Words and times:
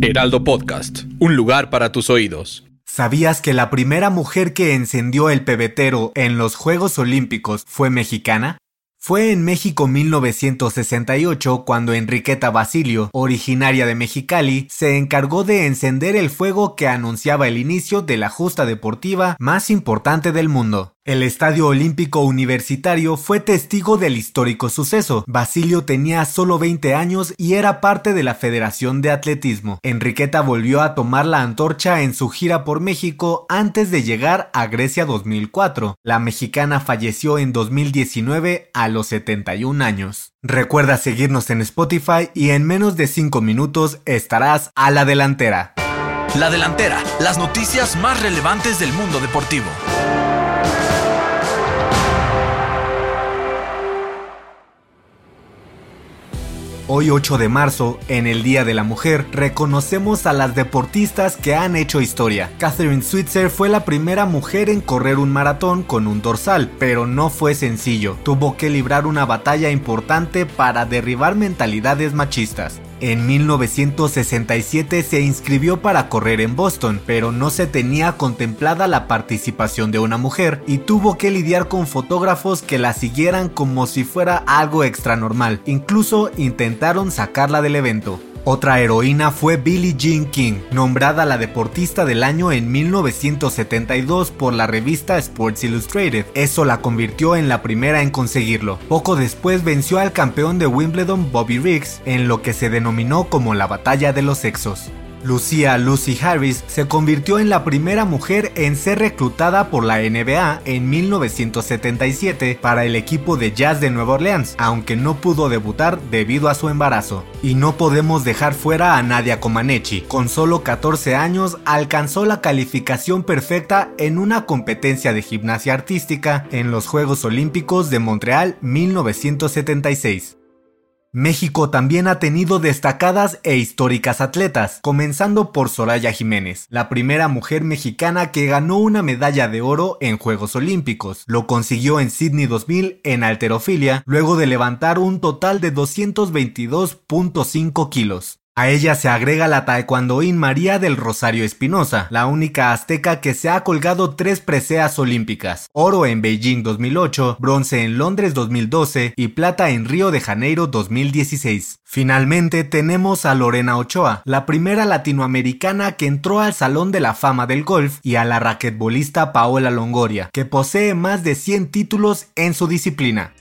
Heraldo 0.00 0.44
Podcast, 0.44 1.00
un 1.18 1.34
lugar 1.34 1.70
para 1.70 1.90
tus 1.90 2.08
oídos. 2.08 2.64
¿Sabías 2.86 3.40
que 3.40 3.52
la 3.52 3.68
primera 3.68 4.10
mujer 4.10 4.54
que 4.54 4.74
encendió 4.74 5.28
el 5.28 5.44
pebetero 5.44 6.12
en 6.14 6.38
los 6.38 6.54
Juegos 6.54 6.98
Olímpicos 7.00 7.64
fue 7.66 7.90
mexicana? 7.90 8.58
Fue 9.00 9.32
en 9.32 9.44
México 9.44 9.88
1968 9.88 11.64
cuando 11.64 11.94
Enriqueta 11.94 12.50
Basilio, 12.50 13.10
originaria 13.12 13.86
de 13.86 13.94
Mexicali, 13.96 14.68
se 14.70 14.96
encargó 14.96 15.42
de 15.42 15.66
encender 15.66 16.14
el 16.14 16.30
fuego 16.30 16.76
que 16.76 16.86
anunciaba 16.86 17.48
el 17.48 17.58
inicio 17.58 18.02
de 18.02 18.18
la 18.18 18.28
justa 18.28 18.66
deportiva 18.66 19.36
más 19.40 19.70
importante 19.70 20.30
del 20.30 20.48
mundo. 20.48 20.94
El 21.08 21.22
Estadio 21.22 21.68
Olímpico 21.68 22.20
Universitario 22.20 23.16
fue 23.16 23.40
testigo 23.40 23.96
del 23.96 24.18
histórico 24.18 24.68
suceso. 24.68 25.24
Basilio 25.26 25.86
tenía 25.86 26.26
solo 26.26 26.58
20 26.58 26.94
años 26.94 27.32
y 27.38 27.54
era 27.54 27.80
parte 27.80 28.12
de 28.12 28.22
la 28.22 28.34
Federación 28.34 29.00
de 29.00 29.10
Atletismo. 29.10 29.78
Enriqueta 29.82 30.42
volvió 30.42 30.82
a 30.82 30.94
tomar 30.94 31.24
la 31.24 31.40
antorcha 31.40 32.02
en 32.02 32.12
su 32.12 32.28
gira 32.28 32.62
por 32.62 32.80
México 32.80 33.46
antes 33.48 33.90
de 33.90 34.02
llegar 34.02 34.50
a 34.52 34.66
Grecia 34.66 35.06
2004. 35.06 35.94
La 36.02 36.18
mexicana 36.18 36.78
falleció 36.78 37.38
en 37.38 37.54
2019 37.54 38.70
a 38.74 38.88
los 38.88 39.06
71 39.06 39.82
años. 39.82 40.34
Recuerda 40.42 40.98
seguirnos 40.98 41.48
en 41.48 41.62
Spotify 41.62 42.28
y 42.34 42.50
en 42.50 42.66
menos 42.66 42.98
de 42.98 43.06
5 43.06 43.40
minutos 43.40 44.00
estarás 44.04 44.72
a 44.74 44.90
la 44.90 45.06
delantera. 45.06 45.72
La 46.38 46.50
delantera, 46.50 47.02
las 47.18 47.38
noticias 47.38 47.96
más 47.96 48.20
relevantes 48.20 48.78
del 48.78 48.92
mundo 48.92 49.20
deportivo. 49.20 49.70
Hoy 56.90 57.10
8 57.10 57.36
de 57.36 57.50
marzo, 57.50 57.98
en 58.08 58.26
el 58.26 58.42
Día 58.42 58.64
de 58.64 58.72
la 58.72 58.82
Mujer, 58.82 59.26
reconocemos 59.30 60.24
a 60.24 60.32
las 60.32 60.54
deportistas 60.54 61.36
que 61.36 61.54
han 61.54 61.76
hecho 61.76 62.00
historia. 62.00 62.50
Catherine 62.58 63.02
Switzer 63.02 63.50
fue 63.50 63.68
la 63.68 63.84
primera 63.84 64.24
mujer 64.24 64.70
en 64.70 64.80
correr 64.80 65.18
un 65.18 65.30
maratón 65.30 65.82
con 65.82 66.06
un 66.06 66.22
dorsal, 66.22 66.70
pero 66.78 67.06
no 67.06 67.28
fue 67.28 67.54
sencillo. 67.54 68.16
Tuvo 68.22 68.56
que 68.56 68.70
librar 68.70 69.06
una 69.06 69.26
batalla 69.26 69.68
importante 69.70 70.46
para 70.46 70.86
derribar 70.86 71.34
mentalidades 71.34 72.14
machistas. 72.14 72.80
En 73.00 73.26
1967 73.26 75.04
se 75.04 75.20
inscribió 75.20 75.80
para 75.80 76.08
correr 76.08 76.40
en 76.40 76.56
Boston, 76.56 77.00
pero 77.06 77.30
no 77.30 77.50
se 77.50 77.68
tenía 77.68 78.12
contemplada 78.12 78.88
la 78.88 79.06
participación 79.06 79.92
de 79.92 80.00
una 80.00 80.18
mujer 80.18 80.62
y 80.66 80.78
tuvo 80.78 81.16
que 81.16 81.30
lidiar 81.30 81.68
con 81.68 81.86
fotógrafos 81.86 82.60
que 82.60 82.78
la 82.78 82.92
siguieran 82.94 83.48
como 83.48 83.86
si 83.86 84.02
fuera 84.02 84.42
algo 84.46 84.82
extra 84.82 85.14
normal. 85.14 85.60
Incluso 85.64 86.32
intentaron 86.36 87.12
sacarla 87.12 87.62
del 87.62 87.76
evento. 87.76 88.20
Otra 88.50 88.80
heroína 88.80 89.30
fue 89.30 89.58
Billie 89.58 89.94
Jean 89.94 90.24
King, 90.24 90.60
nombrada 90.70 91.26
la 91.26 91.36
deportista 91.36 92.06
del 92.06 92.24
año 92.24 92.50
en 92.50 92.72
1972 92.72 94.30
por 94.30 94.54
la 94.54 94.66
revista 94.66 95.18
Sports 95.18 95.64
Illustrated. 95.64 96.24
Eso 96.32 96.64
la 96.64 96.80
convirtió 96.80 97.36
en 97.36 97.50
la 97.50 97.60
primera 97.60 98.00
en 98.00 98.08
conseguirlo. 98.08 98.78
Poco 98.88 99.16
después 99.16 99.64
venció 99.64 99.98
al 99.98 100.12
campeón 100.12 100.58
de 100.58 100.66
Wimbledon 100.66 101.30
Bobby 101.30 101.58
Riggs 101.58 102.00
en 102.06 102.26
lo 102.26 102.40
que 102.40 102.54
se 102.54 102.70
denominó 102.70 103.24
como 103.24 103.52
la 103.52 103.66
batalla 103.66 104.14
de 104.14 104.22
los 104.22 104.38
sexos. 104.38 104.90
Lucia 105.24 105.76
Lucy 105.78 106.18
Harris 106.20 106.64
se 106.66 106.86
convirtió 106.86 107.38
en 107.38 107.48
la 107.48 107.64
primera 107.64 108.04
mujer 108.04 108.52
en 108.54 108.76
ser 108.76 108.98
reclutada 108.98 109.70
por 109.70 109.84
la 109.84 109.98
NBA 109.98 110.62
en 110.64 110.88
1977 110.88 112.58
para 112.60 112.84
el 112.84 112.96
equipo 112.96 113.36
de 113.36 113.52
jazz 113.52 113.80
de 113.80 113.90
Nueva 113.90 114.14
Orleans, 114.14 114.54
aunque 114.58 114.96
no 114.96 115.16
pudo 115.16 115.48
debutar 115.48 116.00
debido 116.10 116.48
a 116.48 116.54
su 116.54 116.68
embarazo. 116.68 117.24
Y 117.42 117.54
no 117.54 117.76
podemos 117.76 118.24
dejar 118.24 118.54
fuera 118.54 118.96
a 118.96 119.02
Nadia 119.02 119.40
Comaneci. 119.40 120.02
Con 120.02 120.28
solo 120.28 120.62
14 120.62 121.14
años 121.14 121.58
alcanzó 121.64 122.24
la 122.24 122.40
calificación 122.40 123.22
perfecta 123.22 123.90
en 123.98 124.18
una 124.18 124.46
competencia 124.46 125.12
de 125.12 125.22
gimnasia 125.22 125.74
artística 125.74 126.46
en 126.50 126.70
los 126.70 126.86
Juegos 126.86 127.24
Olímpicos 127.24 127.90
de 127.90 127.98
Montreal 127.98 128.56
1976. 128.60 130.37
México 131.12 131.70
también 131.70 132.06
ha 132.06 132.18
tenido 132.18 132.58
destacadas 132.58 133.40
e 133.42 133.56
históricas 133.56 134.20
atletas, 134.20 134.80
comenzando 134.82 135.52
por 135.52 135.70
Soraya 135.70 136.12
Jiménez, 136.12 136.66
la 136.68 136.90
primera 136.90 137.28
mujer 137.28 137.64
mexicana 137.64 138.30
que 138.30 138.44
ganó 138.44 138.76
una 138.76 139.02
medalla 139.02 139.48
de 139.48 139.62
oro 139.62 139.96
en 140.02 140.18
Juegos 140.18 140.54
Olímpicos. 140.54 141.24
Lo 141.26 141.46
consiguió 141.46 141.98
en 141.98 142.10
Sydney 142.10 142.44
2000 142.46 143.00
en 143.04 143.24
alterofilia, 143.24 144.02
luego 144.04 144.36
de 144.36 144.46
levantar 144.46 144.98
un 144.98 145.20
total 145.20 145.62
de 145.62 145.74
222.5 145.74 147.88
kilos. 147.88 148.40
A 148.58 148.70
ella 148.70 148.96
se 148.96 149.08
agrega 149.08 149.46
la 149.46 149.64
taekwondoín 149.64 150.36
María 150.36 150.80
del 150.80 150.96
Rosario 150.96 151.44
Espinosa, 151.44 152.08
la 152.10 152.26
única 152.26 152.72
azteca 152.72 153.20
que 153.20 153.32
se 153.32 153.48
ha 153.48 153.62
colgado 153.62 154.16
tres 154.16 154.40
preseas 154.40 154.98
olímpicas, 154.98 155.68
oro 155.72 156.06
en 156.06 156.22
Beijing 156.22 156.64
2008, 156.64 157.36
bronce 157.38 157.84
en 157.84 157.98
Londres 157.98 158.34
2012 158.34 159.14
y 159.14 159.28
plata 159.28 159.70
en 159.70 159.84
Río 159.84 160.10
de 160.10 160.20
Janeiro 160.20 160.66
2016. 160.66 161.78
Finalmente 161.84 162.64
tenemos 162.64 163.26
a 163.26 163.36
Lorena 163.36 163.78
Ochoa, 163.78 164.22
la 164.24 164.44
primera 164.44 164.86
latinoamericana 164.86 165.92
que 165.92 166.06
entró 166.06 166.40
al 166.40 166.52
Salón 166.52 166.90
de 166.90 166.98
la 166.98 167.14
Fama 167.14 167.46
del 167.46 167.62
Golf, 167.62 168.00
y 168.02 168.16
a 168.16 168.24
la 168.24 168.40
raquetbolista 168.40 169.32
Paola 169.32 169.70
Longoria, 169.70 170.30
que 170.32 170.44
posee 170.44 170.94
más 170.94 171.22
de 171.22 171.36
100 171.36 171.70
títulos 171.70 172.26
en 172.34 172.54
su 172.54 172.66
disciplina. 172.66 173.34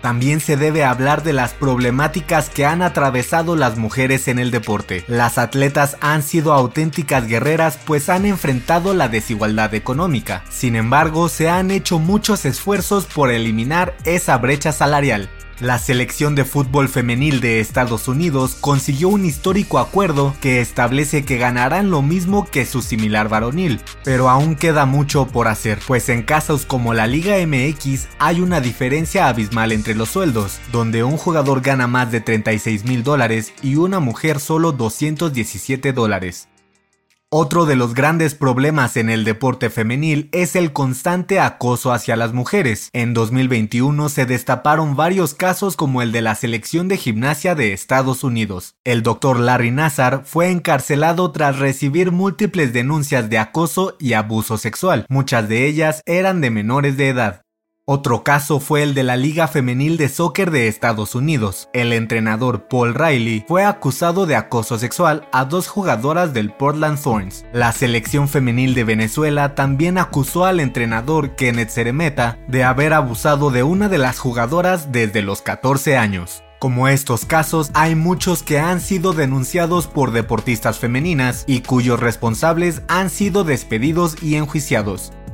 También 0.00 0.40
se 0.40 0.56
debe 0.56 0.84
hablar 0.84 1.22
de 1.22 1.32
las 1.32 1.52
problemáticas 1.52 2.48
que 2.48 2.64
han 2.64 2.82
atravesado 2.82 3.56
las 3.56 3.76
mujeres 3.76 4.28
en 4.28 4.38
el 4.38 4.50
deporte. 4.50 5.04
Las 5.08 5.38
atletas 5.38 5.96
han 6.00 6.22
sido 6.22 6.52
auténticas 6.52 7.26
guerreras 7.26 7.78
pues 7.84 8.08
han 8.08 8.24
enfrentado 8.24 8.94
la 8.94 9.08
desigualdad 9.08 9.74
económica. 9.74 10.44
Sin 10.48 10.76
embargo, 10.76 11.28
se 11.28 11.48
han 11.48 11.70
hecho 11.70 11.98
muchos 11.98 12.44
esfuerzos 12.44 13.06
por 13.06 13.30
eliminar 13.30 13.94
esa 14.04 14.36
brecha 14.38 14.72
salarial. 14.72 15.28
La 15.60 15.78
selección 15.78 16.34
de 16.34 16.46
fútbol 16.46 16.88
femenil 16.88 17.42
de 17.42 17.60
Estados 17.60 18.08
Unidos 18.08 18.56
consiguió 18.58 19.10
un 19.10 19.26
histórico 19.26 19.78
acuerdo 19.78 20.34
que 20.40 20.62
establece 20.62 21.26
que 21.26 21.36
ganarán 21.36 21.90
lo 21.90 22.00
mismo 22.00 22.46
que 22.50 22.64
su 22.64 22.80
similar 22.80 23.28
varonil, 23.28 23.78
pero 24.02 24.30
aún 24.30 24.56
queda 24.56 24.86
mucho 24.86 25.26
por 25.26 25.48
hacer, 25.48 25.78
pues 25.86 26.08
en 26.08 26.22
casos 26.22 26.64
como 26.64 26.94
la 26.94 27.06
Liga 27.06 27.36
MX 27.46 28.08
hay 28.18 28.40
una 28.40 28.62
diferencia 28.62 29.28
abismal 29.28 29.72
entre 29.72 29.94
los 29.94 30.08
sueldos, 30.08 30.60
donde 30.72 31.04
un 31.04 31.18
jugador 31.18 31.60
gana 31.60 31.86
más 31.86 32.10
de 32.10 32.22
36 32.22 32.86
mil 32.86 33.02
dólares 33.02 33.52
y 33.60 33.76
una 33.76 34.00
mujer 34.00 34.40
solo 34.40 34.72
217 34.72 35.92
dólares. 35.92 36.49
Otro 37.32 37.64
de 37.64 37.76
los 37.76 37.94
grandes 37.94 38.34
problemas 38.34 38.96
en 38.96 39.08
el 39.08 39.22
deporte 39.22 39.70
femenil 39.70 40.28
es 40.32 40.56
el 40.56 40.72
constante 40.72 41.38
acoso 41.38 41.92
hacia 41.92 42.16
las 42.16 42.32
mujeres. 42.32 42.90
En 42.92 43.14
2021 43.14 44.08
se 44.08 44.26
destaparon 44.26 44.96
varios 44.96 45.34
casos 45.34 45.76
como 45.76 46.02
el 46.02 46.10
de 46.10 46.22
la 46.22 46.34
selección 46.34 46.88
de 46.88 46.96
gimnasia 46.96 47.54
de 47.54 47.72
Estados 47.72 48.24
Unidos. 48.24 48.74
El 48.82 49.04
doctor 49.04 49.38
Larry 49.38 49.70
Nazar 49.70 50.22
fue 50.24 50.50
encarcelado 50.50 51.30
tras 51.30 51.60
recibir 51.60 52.10
múltiples 52.10 52.72
denuncias 52.72 53.30
de 53.30 53.38
acoso 53.38 53.96
y 54.00 54.14
abuso 54.14 54.58
sexual. 54.58 55.06
Muchas 55.08 55.48
de 55.48 55.68
ellas 55.68 56.02
eran 56.06 56.40
de 56.40 56.50
menores 56.50 56.96
de 56.96 57.10
edad. 57.10 57.42
Otro 57.92 58.22
caso 58.22 58.60
fue 58.60 58.84
el 58.84 58.94
de 58.94 59.02
la 59.02 59.16
Liga 59.16 59.48
Femenil 59.48 59.96
de 59.96 60.08
Soccer 60.08 60.52
de 60.52 60.68
Estados 60.68 61.16
Unidos. 61.16 61.68
El 61.72 61.92
entrenador 61.92 62.68
Paul 62.68 62.94
Riley 62.94 63.44
fue 63.48 63.64
acusado 63.64 64.26
de 64.26 64.36
acoso 64.36 64.78
sexual 64.78 65.26
a 65.32 65.44
dos 65.44 65.66
jugadoras 65.66 66.32
del 66.32 66.52
Portland 66.52 67.02
Thorns. 67.02 67.44
La 67.52 67.72
selección 67.72 68.28
femenil 68.28 68.74
de 68.74 68.84
Venezuela 68.84 69.56
también 69.56 69.98
acusó 69.98 70.44
al 70.44 70.60
entrenador 70.60 71.34
Kenneth 71.34 71.70
Ceremeta 71.70 72.38
de 72.46 72.62
haber 72.62 72.92
abusado 72.92 73.50
de 73.50 73.64
una 73.64 73.88
de 73.88 73.98
las 73.98 74.20
jugadoras 74.20 74.92
desde 74.92 75.22
los 75.22 75.42
14 75.42 75.96
años. 75.96 76.44
Como 76.60 76.86
estos 76.86 77.24
casos, 77.24 77.72
hay 77.74 77.96
muchos 77.96 78.44
que 78.44 78.60
han 78.60 78.80
sido 78.80 79.14
denunciados 79.14 79.88
por 79.88 80.12
deportistas 80.12 80.78
femeninas 80.78 81.42
y 81.48 81.62
cuyos 81.62 81.98
responsables 81.98 82.82
han 82.86 83.10
sido 83.10 83.42
despedidos 83.42 84.22
y 84.22 84.36
enjuiciados. 84.36 85.10